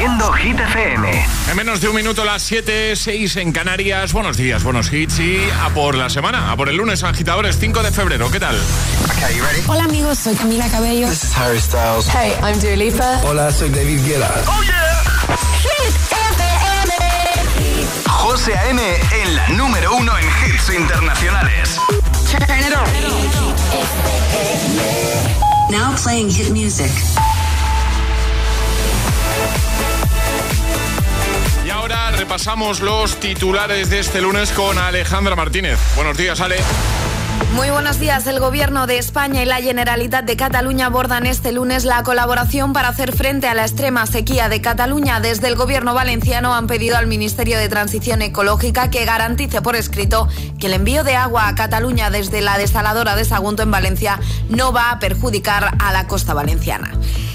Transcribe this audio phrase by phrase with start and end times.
[0.00, 1.26] siendo Hit FM.
[1.50, 4.14] En menos de un minuto, las 7, 6 en Canarias.
[4.14, 7.82] Buenos días, buenos hits y a por la semana, a por el lunes, agitadores 5
[7.82, 8.30] de febrero.
[8.30, 8.58] ¿Qué tal?
[9.66, 11.06] Hola, amigos, soy Camila Cabello.
[11.06, 12.08] This is Harry Styles.
[12.08, 13.20] Hey, I'm Dua Lipa.
[13.24, 14.42] Hola, soy David Guetta.
[14.46, 15.02] ¡Oh, yeah!
[15.60, 15.94] Hit
[16.32, 16.94] FM.
[18.08, 18.80] José A.M.
[19.22, 21.78] en la número uno en hits internacionales.
[22.30, 22.88] Turn it on.
[25.70, 26.90] Now playing hit music.
[32.30, 35.80] Repasamos los titulares de este lunes con Alejandra Martínez.
[35.96, 36.58] Buenos días, Ale.
[37.54, 38.26] Muy buenos días.
[38.26, 42.88] El Gobierno de España y la Generalitat de Cataluña abordan este lunes la colaboración para
[42.88, 45.20] hacer frente a la extrema sequía de Cataluña.
[45.20, 50.28] Desde el Gobierno valenciano han pedido al Ministerio de Transición Ecológica que garantice por escrito
[50.60, 54.72] que el envío de agua a Cataluña desde la desaladora de Sagunto en Valencia no
[54.72, 56.92] va a perjudicar a la costa valenciana.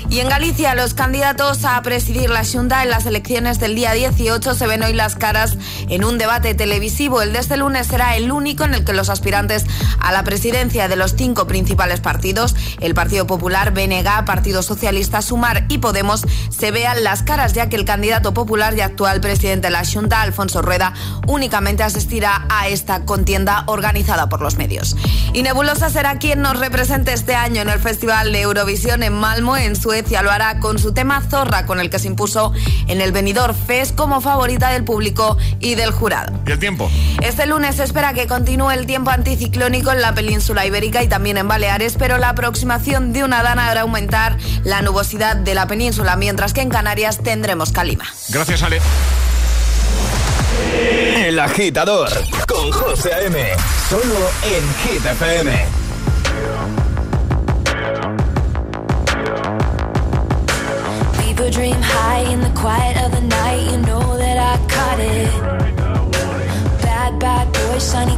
[0.09, 4.53] Y en Galicia, los candidatos a presidir la Junta en las elecciones del día 18
[4.53, 5.58] se ven hoy las caras
[5.89, 7.22] en un debate televisivo.
[7.22, 9.66] El de este lunes será el único en el que los aspirantes
[10.00, 15.66] a la presidencia de los cinco principales partidos, el Partido Popular, BNG, Partido Socialista, Sumar
[15.70, 19.72] y Podemos, se vean las caras, ya que el candidato popular y actual presidente de
[19.72, 20.94] la Junta, Alfonso Rueda,
[21.28, 24.96] únicamente asistirá a esta contienda organizada por los medios.
[25.34, 29.58] Y Nebulosa será quien nos represente este año en el Festival de Eurovisión en Malmo,
[29.58, 30.22] en Suecia.
[30.22, 32.54] Lo hará con su tema Zorra, con el que se impuso
[32.88, 36.34] en el Benidorm Fest como favorita del público y del jurado.
[36.46, 36.90] ¿Y el tiempo?
[37.22, 41.38] Este lunes se espera que continúe el tiempo anticiclónico en la península ibérica y también
[41.38, 46.16] en Baleares, pero la aproximación de una dana hará aumentar la nubosidad de la península,
[46.16, 48.05] mientras que en Canarias tendremos calima.
[48.30, 48.80] Gracias, Ale.
[51.17, 52.09] El agitador
[52.47, 53.44] con José A.M.
[53.89, 55.66] Solo en Hit FM.
[61.20, 63.72] People dream high in the quiet of the night.
[63.72, 65.31] You know that I caught it.
[66.81, 68.17] Bad, bad boy, shiny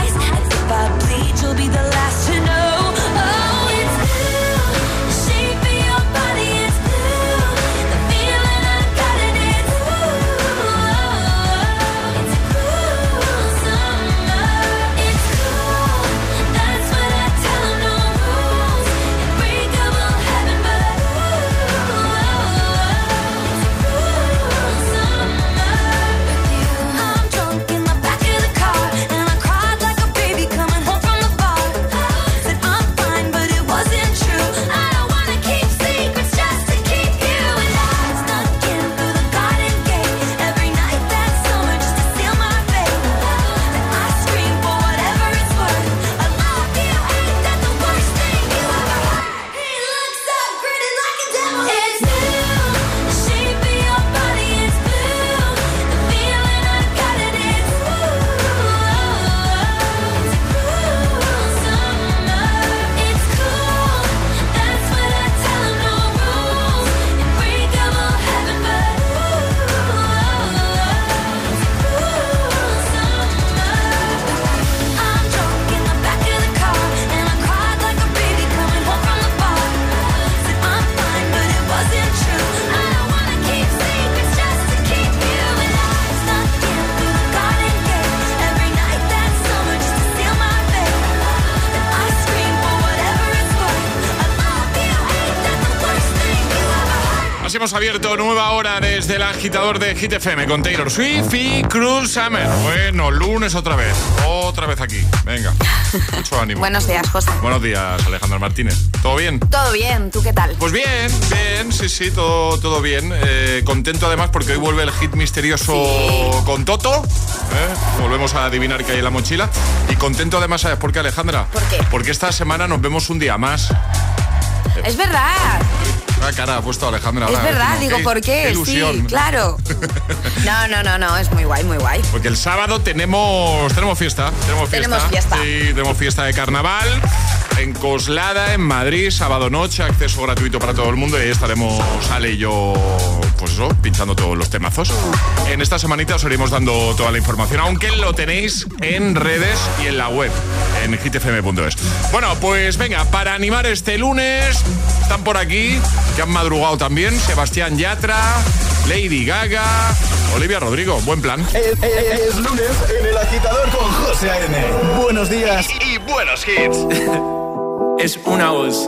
[99.01, 102.47] Desde el agitador de Hit FM con Taylor Swift y Cruz Summer.
[102.61, 103.95] Bueno, lunes otra vez.
[104.27, 105.03] Otra vez aquí.
[105.25, 105.55] Venga.
[106.15, 106.59] Mucho ánimo.
[106.59, 107.31] Buenos días, José.
[107.41, 108.77] Buenos días, Alejandra Martínez.
[109.01, 109.39] ¿Todo bien?
[109.39, 110.11] Todo bien.
[110.11, 110.55] ¿Tú qué tal?
[110.59, 111.73] Pues bien, bien.
[111.73, 113.11] Sí, sí, todo, todo bien.
[113.11, 115.73] Eh, contento además porque hoy vuelve el hit misterioso
[116.45, 117.03] con Toto.
[117.03, 118.01] ¿eh?
[118.01, 119.49] Volvemos a adivinar qué hay en la mochila.
[119.89, 121.47] Y contento además, ¿sabes por qué, Alejandra?
[121.47, 121.83] ¿Por qué?
[121.89, 123.73] Porque esta semana nos vemos un día más.
[124.85, 125.59] Es verdad.
[126.21, 127.27] La cara ha puesto Alejandra.
[127.27, 128.51] Es verdad, digo, ¿por qué?
[128.51, 128.95] ilusión.
[128.95, 129.57] Sí, claro.
[130.45, 132.01] No, no, no, no, es muy guay, muy guay.
[132.11, 134.87] Porque el sábado tenemos tenemos fiesta, tenemos fiesta.
[134.87, 135.35] Tenemos fiesta.
[135.35, 136.87] Sí, tenemos fiesta de carnaval
[137.59, 141.79] en Coslada, en Madrid, sábado noche, acceso gratuito para todo el mundo y ahí estaremos
[142.11, 142.73] Ale y yo,
[143.61, 144.91] eso, pinchando todos los temazos.
[145.47, 149.87] En esta semanita os iremos dando toda la información, aunque lo tenéis en redes y
[149.87, 150.31] en la web,
[150.83, 151.75] en hitfm.es.
[152.11, 154.63] Bueno, pues venga, para animar este lunes,
[155.01, 155.77] están por aquí,
[156.15, 158.17] que han madrugado también, Sebastián Yatra,
[158.87, 159.63] Lady Gaga,
[160.35, 161.45] Olivia Rodrigo, buen plan.
[161.53, 164.57] Es, es- es lunes en el agitador con José A.N.
[165.01, 166.77] Buenos días y, y buenos hits.
[167.99, 168.87] es una voz.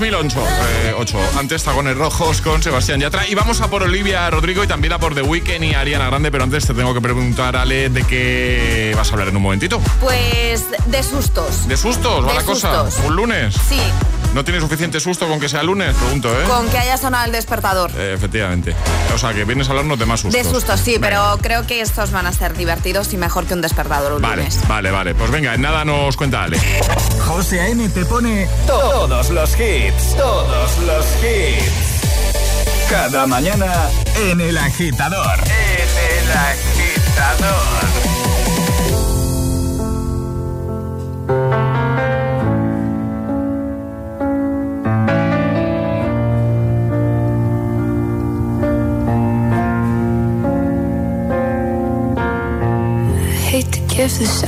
[0.00, 0.40] 2008.
[0.40, 1.18] Eh, ocho.
[1.38, 3.28] Antes Tagones Rojos con Sebastián Yatra.
[3.28, 6.30] Y vamos a por Olivia Rodrigo y también a por The Weeknd y Ariana Grande.
[6.30, 9.78] Pero antes te tengo que preguntar, Ale, de qué vas a hablar en un momentito.
[10.00, 11.68] Pues de sustos.
[11.68, 12.24] ¿De sustos?
[12.24, 12.84] ¿Va De la cosa?
[13.04, 13.54] ¿Un lunes?
[13.68, 13.80] Sí,
[14.34, 15.94] ¿No tiene suficiente susto con que sea lunes?
[15.96, 16.44] Pregunto, ¿eh?
[16.46, 17.90] con que haya sonado el despertador.
[17.96, 18.76] Eh, efectivamente.
[19.12, 20.40] O sea, que vienes a hablarnos de más sustos.
[20.44, 21.08] De sustos, sí, Venga.
[21.08, 24.36] pero creo que estos van a ser divertidos y mejor que un despertador un Vale,
[24.42, 24.60] lunes.
[24.68, 25.14] vale, vale.
[25.16, 26.58] Pues venga, en nada nos cuenta Ale.
[27.26, 27.88] José A.M.
[27.88, 32.88] te pone todos los hits, todos los hits.
[32.88, 33.72] Cada mañana
[34.16, 35.38] en El Agitador.
[35.40, 38.09] En El Agitador.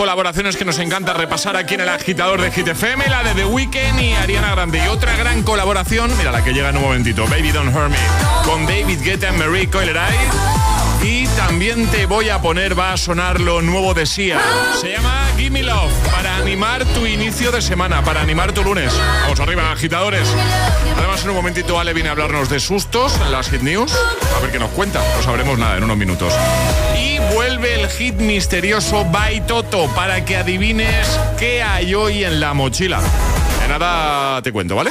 [0.00, 3.44] colaboraciones que nos encanta repasar aquí en el agitador de Hit FM, la de The
[3.44, 4.82] Weeknd y Ariana Grande.
[4.82, 7.98] Y otra gran colaboración, mira la que llega en un momentito, Baby Don't Hurt Me,
[8.46, 10.69] con David Guetta y Marie Coileray.
[11.02, 14.38] Y también te voy a poner, va a sonar lo nuevo de Sia.
[14.78, 18.92] Se llama Gimme Love, para animar tu inicio de semana, para animar tu lunes.
[19.22, 20.28] Vamos arriba, agitadores.
[20.98, 23.92] Además, en un momentito Ale viene a hablarnos de sustos las Hit News.
[24.36, 26.34] A ver qué nos cuenta, no sabremos nada en unos minutos.
[26.98, 32.52] Y vuelve el hit misterioso By Toto para que adivines qué hay hoy en la
[32.52, 33.00] mochila.
[33.62, 34.90] De nada te cuento, ¿vale?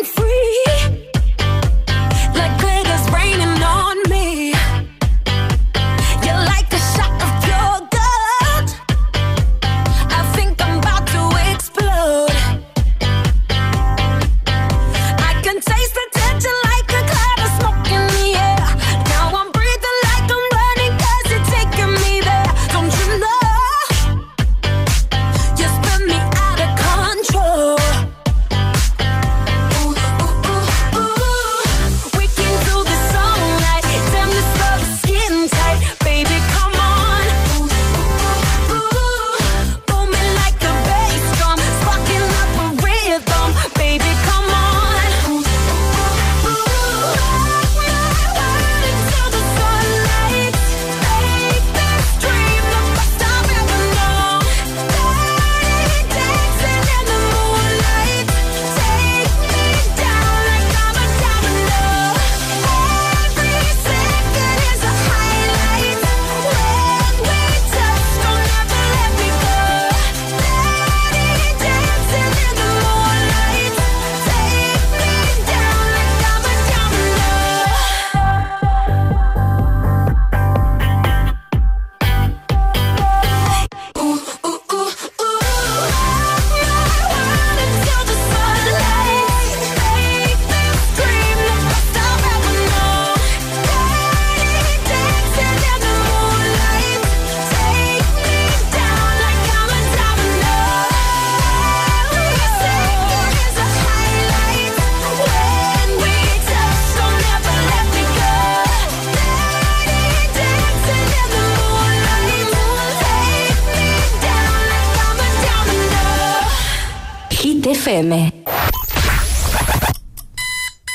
[118.01, 118.43] FM.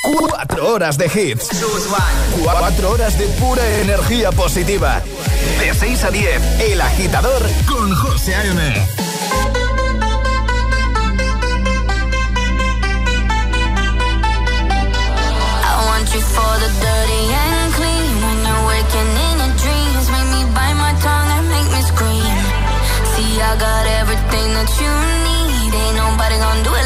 [0.03, 1.49] Cuatro horas de hits.
[2.43, 5.03] Cuatro horas de pura energía positiva.
[5.61, 8.87] De 6 a 10, El Agitador con José A.M.
[16.17, 20.95] For the dirty and clean When you're waking in your dreams Make me bite my
[21.05, 22.37] tongue and make me scream
[23.13, 24.93] See, I got everything that you
[25.27, 26.86] need Ain't nobody gonna do it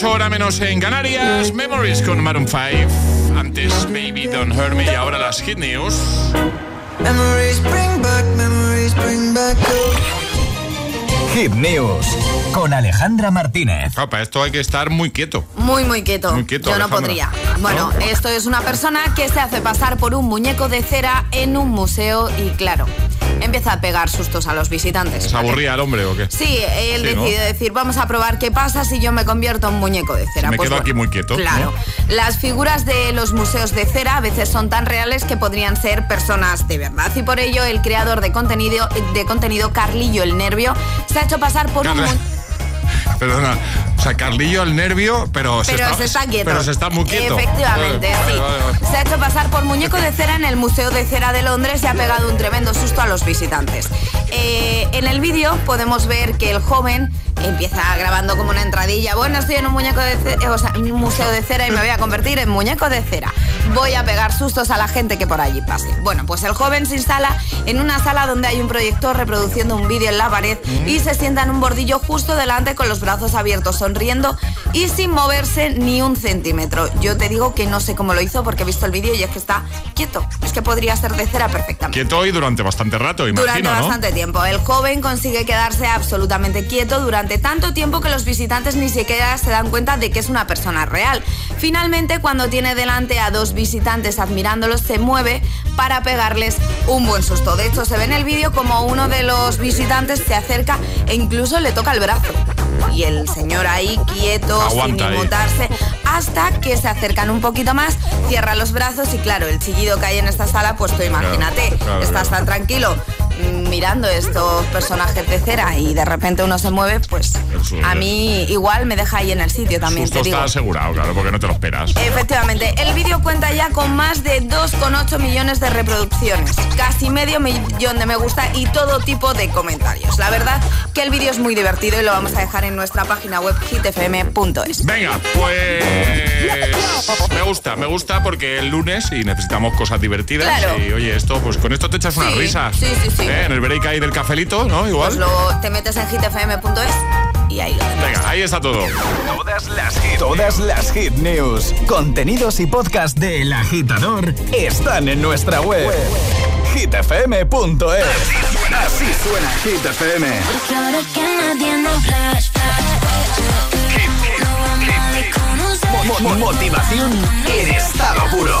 [0.00, 1.52] 7.28 hora menos en Canarias.
[1.52, 3.38] Memories con Maroon 5.
[3.38, 5.94] Antes Baby Don't Hurt Me y ahora las Hit News.
[7.00, 10.20] Memories bring back, memories bring back your.
[11.34, 12.06] Hit News
[12.52, 13.94] con Alejandra Martínez.
[13.94, 15.44] Para esto hay que estar muy quieto.
[15.56, 16.32] Muy, muy quieto.
[16.32, 17.30] Muy quieto, Yo no podría.
[17.60, 18.00] Bueno, ¿No?
[18.00, 21.68] esto es una persona que se hace pasar por un muñeco de cera en un
[21.70, 22.86] museo y, claro,
[23.40, 25.24] empieza a pegar sustos a los visitantes.
[25.24, 26.26] ¿Se aburría el hombre o qué?
[26.30, 27.22] Sí, él Sí, ¿no?
[27.22, 30.50] decide decir, vamos a probar qué pasa si yo me convierto en muñeco de cera.
[30.50, 31.36] Me Pues quedo bueno, aquí muy quieto.
[31.36, 31.72] Claro.
[32.08, 36.06] Las figuras de los museos de cera a veces son tan reales que podrían ser
[36.08, 37.10] personas de verdad.
[37.14, 40.74] Y por ello, el creador de contenido, de contenido Carlillo el Nervio,
[41.12, 42.00] se ha hecho pasar por un...
[43.18, 43.56] Perdona,
[44.00, 46.46] o sea, Carlillo al nervio, pero, Pero se está quieto.
[46.46, 47.38] Pero se está muy quieto.
[47.38, 48.38] Efectivamente, Vale, sí.
[48.40, 48.78] vale, vale.
[48.90, 51.82] Se ha hecho pasar por muñeco de cera en el Museo de Cera de Londres
[51.82, 53.90] y ha pegado un tremendo susto a los visitantes.
[54.32, 57.12] Eh, en el vídeo podemos ver que el joven
[57.44, 59.14] empieza grabando como una entradilla.
[59.16, 61.70] Bueno, estoy en un muñeco de cera, o sea, en un museo de cera y
[61.70, 63.32] me voy a convertir en muñeco de cera.
[63.74, 65.88] Voy a pegar sustos a la gente que por allí pase.
[66.02, 67.36] Bueno, pues el joven se instala
[67.66, 71.14] en una sala donde hay un proyector reproduciendo un vídeo en la pared y se
[71.14, 74.36] sienta en un bordillo justo delante con los brazos abiertos, sonriendo
[74.72, 76.88] y sin moverse ni un centímetro.
[77.00, 79.22] Yo te digo que no sé cómo lo hizo porque he visto el vídeo y
[79.24, 80.24] es que está quieto.
[80.44, 81.98] Es que podría ser de cera perfectamente.
[81.98, 83.70] Quieto y durante bastante rato, imagino, Durante ¿no?
[83.70, 84.44] bastante tiempo.
[84.44, 89.50] El joven consigue quedarse absolutamente quieto durante tanto tiempo que los visitantes ni siquiera se
[89.50, 91.20] dan cuenta de que es una persona real.
[91.58, 95.42] Finalmente, cuando tiene delante a dos visitantes admirándolos, se mueve
[95.74, 97.56] para pegarles un buen susto.
[97.56, 101.14] De hecho, se ve en el vídeo como uno de los visitantes se acerca e
[101.14, 102.32] incluso le toca el brazo.
[102.92, 105.14] Y el señor ahí quieto, Aguanta sin ahí.
[105.14, 105.68] inmutarse,
[106.04, 107.96] hasta que se acercan un poquito más,
[108.28, 111.76] cierra los brazos y claro, el chillido que hay en esta sala, pues tú imagínate,
[111.78, 112.36] claro, estás claro.
[112.36, 112.96] tan tranquilo
[113.70, 117.32] mirando estos personajes de cera y de repente uno se mueve, pues
[117.84, 120.04] a mí igual me deja ahí en el sitio también.
[120.04, 121.92] Esto está asegurado, claro, porque no te lo esperas.
[121.96, 127.98] Efectivamente, el vídeo cuenta ya con más de 2,8 millones de reproducciones, casi medio millón
[127.98, 130.18] de me gusta y todo tipo de comentarios.
[130.18, 130.60] La verdad
[130.92, 133.54] que el vídeo es muy divertido y lo vamos a dejar en nuestra página web
[133.70, 134.84] hitfm.es.
[134.84, 135.84] Venga, pues
[137.32, 141.56] me gusta, me gusta porque el lunes y necesitamos cosas divertidas y oye, esto pues
[141.56, 142.76] con esto te echas unas risas.
[142.76, 143.22] Sí, sí, sí.
[143.22, 143.44] ¿Eh?
[143.46, 144.88] En el break ahí del cafelito, ¿no?
[144.88, 145.16] Igual.
[145.16, 146.94] Pues te metes en hitfm.es
[147.48, 148.78] y ahí lo Venga, ahí está todo.
[149.26, 155.20] Todas las hit, todas las hit news, contenidos y podcast de El Agitador están en
[155.20, 155.90] nuestra web.
[156.74, 158.04] hitfm.es.
[158.72, 160.26] Así suena, Hit FM.
[166.38, 167.12] motivación
[167.46, 168.60] en estado puro.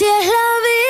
[0.00, 0.32] Así es la
[0.64, 0.89] vida,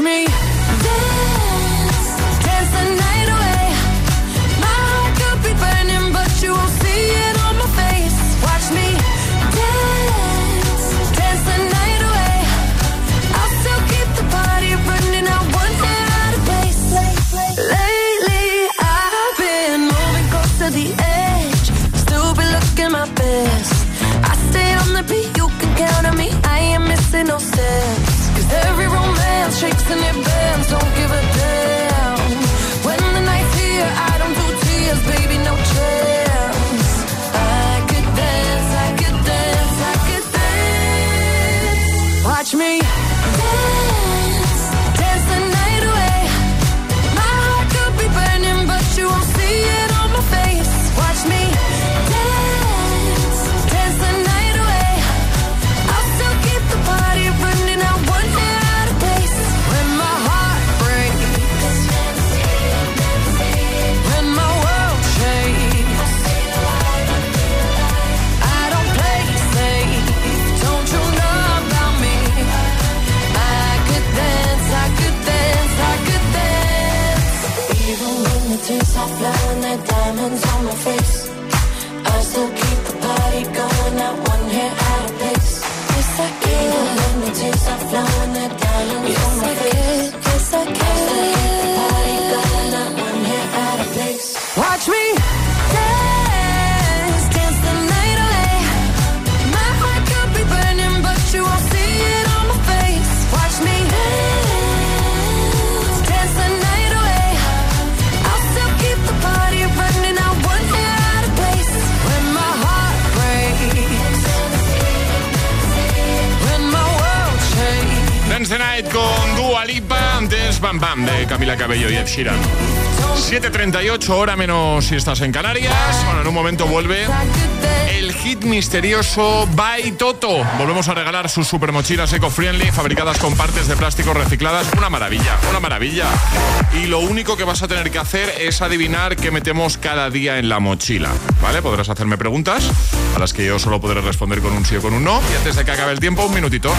[0.00, 0.43] me
[120.64, 122.38] Bam Bam Camila Cabello y Ed Sheeran.
[123.16, 125.74] 7.38, hora menos si estás en Canarias.
[126.04, 127.06] Bueno, en un momento vuelve
[127.90, 130.44] el hit misterioso By Toto.
[130.58, 134.66] Volvemos a regalar sus super mochilas eco-friendly, fabricadas con partes de plástico recicladas.
[134.76, 136.06] Una maravilla, una maravilla.
[136.74, 140.38] Y lo único que vas a tener que hacer es adivinar qué metemos cada día
[140.38, 141.10] en la mochila.
[141.40, 141.62] ¿Vale?
[141.62, 142.68] Podrás hacerme preguntas
[143.14, 145.22] a las que yo solo podré responder con un sí o con un no.
[145.32, 146.74] Y antes de que acabe el tiempo, un minutito,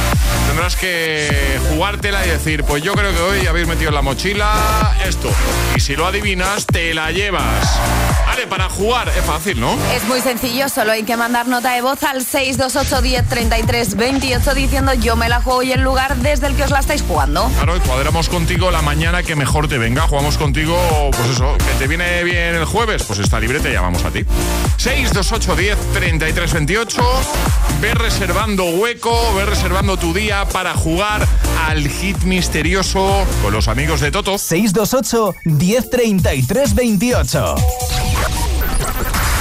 [0.48, 4.35] tendrás que jugártela y decir, pues yo creo que hoy habéis metido en la mochila
[5.06, 5.32] esto.
[5.76, 7.80] Y si lo adivinas, te la llevas.
[8.36, 9.78] Vale, para jugar es fácil, ¿no?
[9.96, 14.54] Es muy sencillo, solo hay que mandar nota de voz al 628 10 33 28
[14.54, 17.50] diciendo yo me la juego y el lugar desde el que os la estáis jugando.
[17.56, 20.02] Claro, y cuadramos contigo la mañana que mejor te venga.
[20.02, 20.78] Jugamos contigo,
[21.12, 24.26] pues eso, que te viene bien el jueves, pues está libre, te llamamos a ti.
[24.76, 27.02] 628 10 33 28.
[27.80, 31.26] Ve reservando hueco, ve reservando tu día para jugar
[31.70, 34.38] al hit misterioso con los amigos de Toto.
[34.38, 37.56] 628 10 33 28.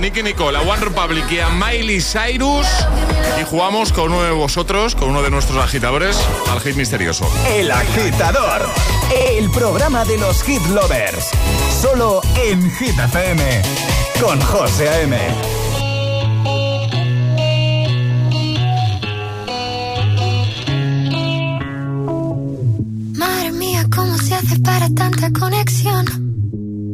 [0.00, 2.66] Nicky Nicole, a One Republic y a Miley Cyrus.
[3.40, 6.18] Y jugamos con uno de vosotros, con uno de nuestros agitadores,
[6.50, 7.30] al hit misterioso.
[7.48, 8.68] El agitador,
[9.14, 11.30] el programa de los hit lovers.
[11.80, 13.62] Solo en Hit FM,
[14.20, 15.18] con José A.M.
[23.18, 26.25] Madre mía, ¿cómo se hace para tanta conexión?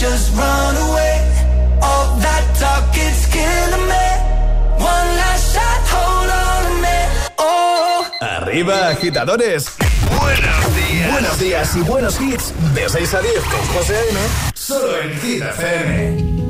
[0.00, 1.14] just run away.
[1.82, 4.08] All that talk, it's killing me.
[4.80, 6.98] One last shot, hold on to me.
[7.36, 8.10] Oh.
[8.22, 9.66] Arriba, agitadores.
[10.18, 11.12] Buenos días.
[11.12, 12.54] Buenos días y buenos hits.
[12.74, 14.20] De 6 a 10 con José A.M.
[14.54, 16.49] Solo en Hit FM.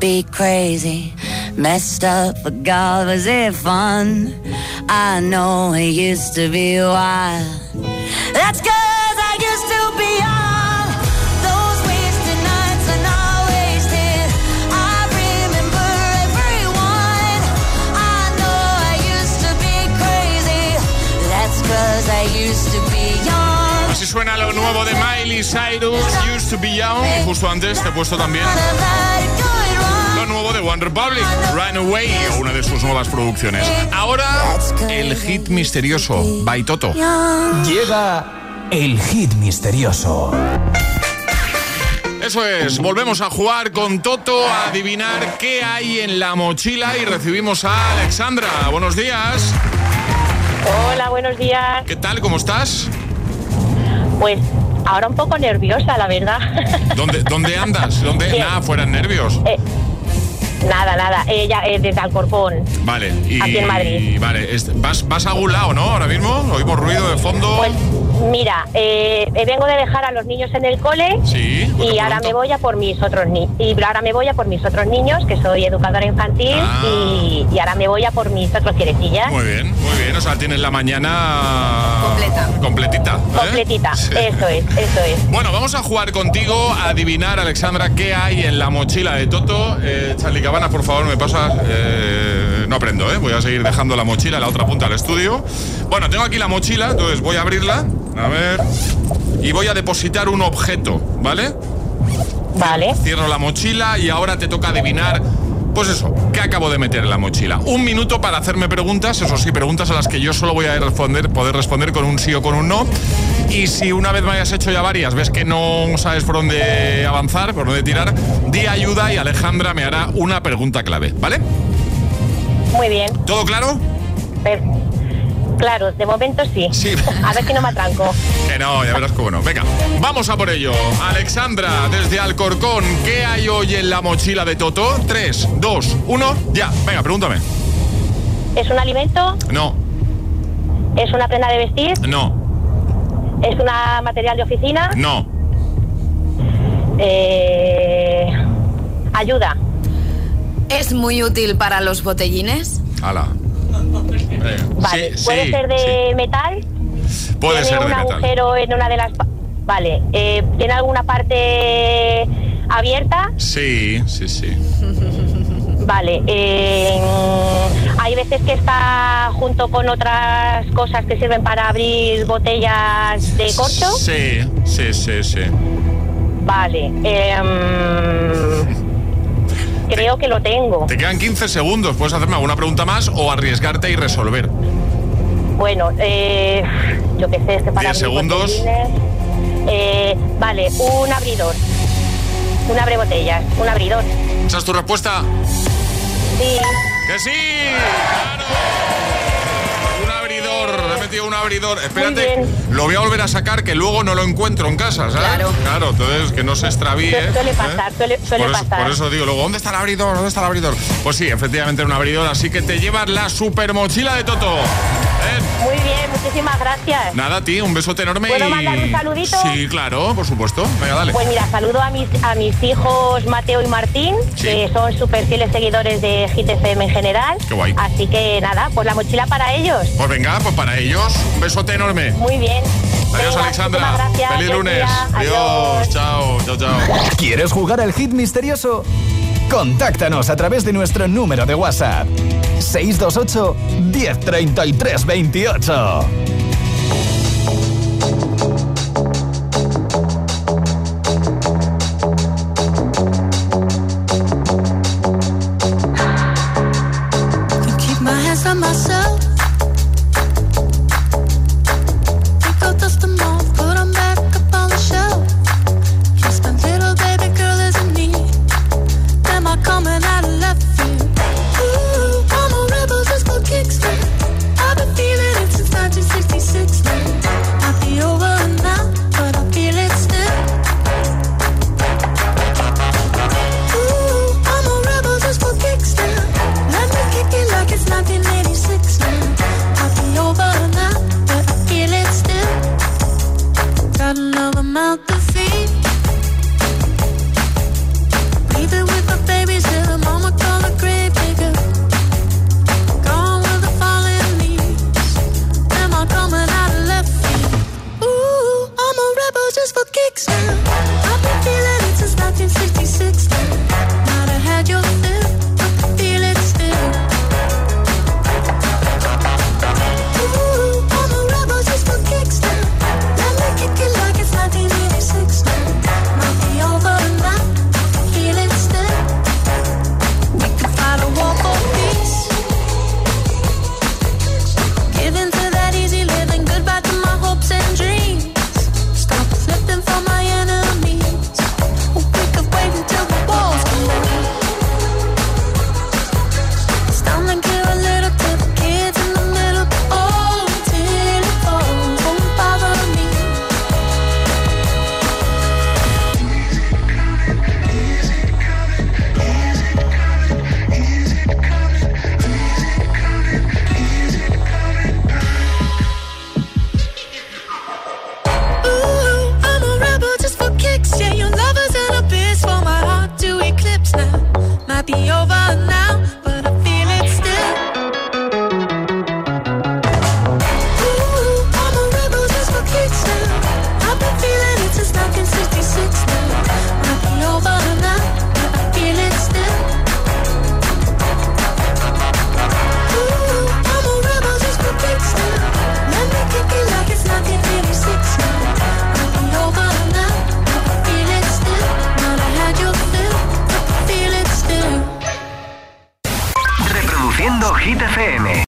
[0.00, 1.12] Be crazy,
[1.56, 4.34] messed up, but God, was it fun?
[4.88, 7.46] I know it used to be wild.
[8.32, 10.86] That's cause I used to be young.
[11.46, 14.26] Those wasted nights are not wasted.
[14.70, 15.88] I remember
[16.26, 17.40] everyone.
[17.96, 20.66] I know I used to be crazy.
[21.32, 23.90] That's cause I used to be young.
[23.90, 27.04] Así suena lo nuevo de Miley Cyrus, Used to Be Young.
[27.04, 28.44] Y justo antes te he puesto también
[30.52, 33.66] nuevo de One Republic, Runaway, una de sus nuevas producciones.
[33.92, 34.56] Ahora,
[34.88, 36.92] el hit misterioso, by Toto.
[37.64, 40.32] Llega el hit misterioso.
[42.22, 47.04] Eso es, volvemos a jugar con Toto a adivinar qué hay en la mochila y
[47.04, 48.48] recibimos a Alexandra.
[48.70, 49.52] Buenos días.
[50.90, 51.84] Hola, buenos días.
[51.86, 52.20] ¿Qué tal?
[52.20, 52.88] ¿Cómo estás?
[54.20, 54.38] Pues
[54.84, 56.38] ahora un poco nerviosa, la verdad.
[56.96, 58.02] ¿Dónde, dónde andas?
[58.02, 58.38] ¿Dónde?
[58.38, 59.40] Nada, fueran nervios.
[59.46, 59.56] Eh,
[60.66, 61.24] nada, nada.
[61.28, 62.64] Ella eh, desde Alcorcón.
[62.82, 64.18] Vale, y, Aquí en Madrid.
[64.20, 65.82] Vale, es- ¿vas, ¿vas a algún lado, no?
[65.82, 67.56] Ahora mismo, oímos ruido de fondo.
[67.58, 67.72] Pues
[68.30, 72.16] mira, eh, vengo de dejar a los niños en el cole Sí, bueno, y ahora
[72.16, 72.28] pronto.
[72.28, 73.50] me voy a por mis otros niños.
[73.58, 76.82] Y ahora me voy a por mis otros niños, que soy educadora infantil, Ah.
[76.84, 79.30] y, y ahora me voy a por mis otros quierecillas.
[79.30, 80.16] Muy bien, muy bien.
[80.16, 82.48] O sea, tienes la mañana completa.
[82.60, 83.12] Completita.
[83.16, 83.36] ¿eh?
[83.36, 84.10] Completita, Sí.
[84.16, 85.30] eso es, eso es.
[85.30, 89.76] Bueno, vamos a jugar contigo a adivinar, Alexandra, qué hay en la mochila de Toto.
[89.82, 91.52] Eh, Charlie Por favor, me pasas.
[91.64, 93.18] eh, no aprendo, ¿eh?
[93.18, 95.44] Voy a seguir dejando la mochila en la otra punta del estudio.
[95.90, 97.84] Bueno, tengo aquí la mochila, entonces voy a abrirla.
[98.16, 98.60] A ver.
[99.42, 101.54] Y voy a depositar un objeto, ¿vale?
[102.56, 102.94] Vale.
[103.02, 105.22] Cierro la mochila y ahora te toca adivinar.
[105.74, 107.58] Pues eso, ¿qué acabo de meter en la mochila?
[107.58, 110.78] Un minuto para hacerme preguntas, eso sí, preguntas a las que yo solo voy a
[110.78, 112.86] responder, poder responder con un sí o con un no.
[113.50, 117.06] Y si una vez me hayas hecho ya varias, ves que no sabes por dónde
[117.06, 118.14] avanzar, por dónde tirar,
[118.50, 121.40] di ayuda y Alejandra me hará una pregunta clave, ¿vale?
[122.72, 123.10] Muy bien.
[123.24, 123.78] ¿Todo claro?
[124.44, 124.60] Per-
[125.58, 126.68] claro, de momento sí.
[126.72, 126.90] Sí.
[127.24, 128.14] A ver si no me atranco.
[128.46, 129.42] Que no, ya verás cómo no.
[129.42, 129.62] Venga,
[130.00, 130.72] vamos a por ello.
[131.02, 135.00] Alexandra, desde Alcorcón, ¿qué hay hoy en la mochila de Toto?
[135.08, 136.70] 3, 2, 1, ya.
[136.86, 137.36] Venga, pregúntame.
[138.56, 139.36] ¿Es un alimento?
[139.50, 139.74] No,
[140.96, 142.08] ¿Es una prenda de vestir?
[142.08, 142.47] no,
[143.42, 143.66] ¿Es un
[144.04, 144.90] material de oficina?
[144.96, 145.26] no.
[147.00, 148.26] Eh,
[149.12, 149.56] ayuda.
[150.68, 152.80] ¿Es muy útil para los botellines?
[153.02, 153.28] Ala.
[153.70, 154.56] Venga.
[154.80, 155.16] Vale.
[155.16, 156.64] Sí, ¿Puede sí, ser de metal?
[157.40, 158.12] Puede ¿Tiene ser de un metal.
[158.12, 159.12] agujero en una de las...
[159.64, 160.02] Vale.
[160.12, 162.26] Eh, ¿Tiene alguna parte
[162.68, 163.30] abierta?
[163.36, 164.48] Sí, sí, sí.
[165.88, 167.00] Vale, eh,
[167.98, 173.90] hay veces que está junto con otras cosas que sirven para abrir botellas de corcho.
[173.96, 175.40] Sí, sí, sí, sí.
[176.44, 178.66] Vale, em,
[179.88, 180.84] creo que lo tengo.
[180.86, 181.96] Te quedan 15 segundos.
[181.96, 184.46] Puedes hacerme alguna pregunta más o arriesgarte y resolver.
[185.56, 186.64] Bueno, eh,
[187.18, 188.62] yo qué sé, es que para 10 abrir segundos.
[189.68, 191.54] eh, vale, un abridor.
[192.70, 194.04] Un abre botellas, un abridor.
[194.46, 195.22] ¿Esa es tu respuesta?
[196.38, 196.58] Sí.
[197.06, 197.30] ¡Que sí!
[197.74, 198.44] ¡Claro!
[200.04, 201.78] Un abridor, he metido un abridor.
[201.82, 205.26] Espérate, lo voy a volver a sacar que luego no lo encuentro en casa, ¿sabes?
[205.26, 205.52] Claro.
[205.62, 207.10] Claro, entonces que no se extravíe.
[207.28, 207.54] Su- suele ¿eh?
[207.56, 208.82] pasar, suele, suele por, eso, pasar.
[208.84, 210.14] por eso digo luego, ¿dónde está el abridor?
[210.14, 210.74] ¿Dónde está el abridor?
[211.02, 214.54] Pues sí, efectivamente un abridor, así que te llevas la super mochila de Toto.
[214.56, 215.40] ¿Eh?
[216.12, 217.14] Muchísimas gracias.
[217.14, 218.28] Nada, a ti, un besote enorme.
[218.28, 219.36] ¿Puedo y- mandar un saludito?
[219.42, 220.66] Sí, claro, por supuesto.
[220.80, 221.12] Venga, dale.
[221.12, 225.50] Pues mira, saludo a mis, a mis hijos Mateo y Martín, que son súper fieles
[225.52, 227.36] seguidores de Hit FM en general.
[227.46, 227.74] Qué guay.
[227.76, 229.86] Así que nada, pues la mochila para ellos.
[229.96, 232.10] Pues venga, pues para ellos, un besote enorme.
[232.12, 232.62] Muy bien.
[233.14, 233.92] Adiós, Venga, Alexandra.
[233.96, 234.74] gracias, Feliz lunes.
[234.74, 235.08] día.
[235.14, 235.88] Adiós.
[235.90, 236.78] Chao, chao, chao.
[237.16, 238.84] ¿Quieres jugar al hit misterioso?
[239.50, 242.06] Contáctanos a través de nuestro número de WhatsApp.
[242.60, 243.54] 628
[243.92, 246.27] 1033 28.
[294.78, 295.17] Be over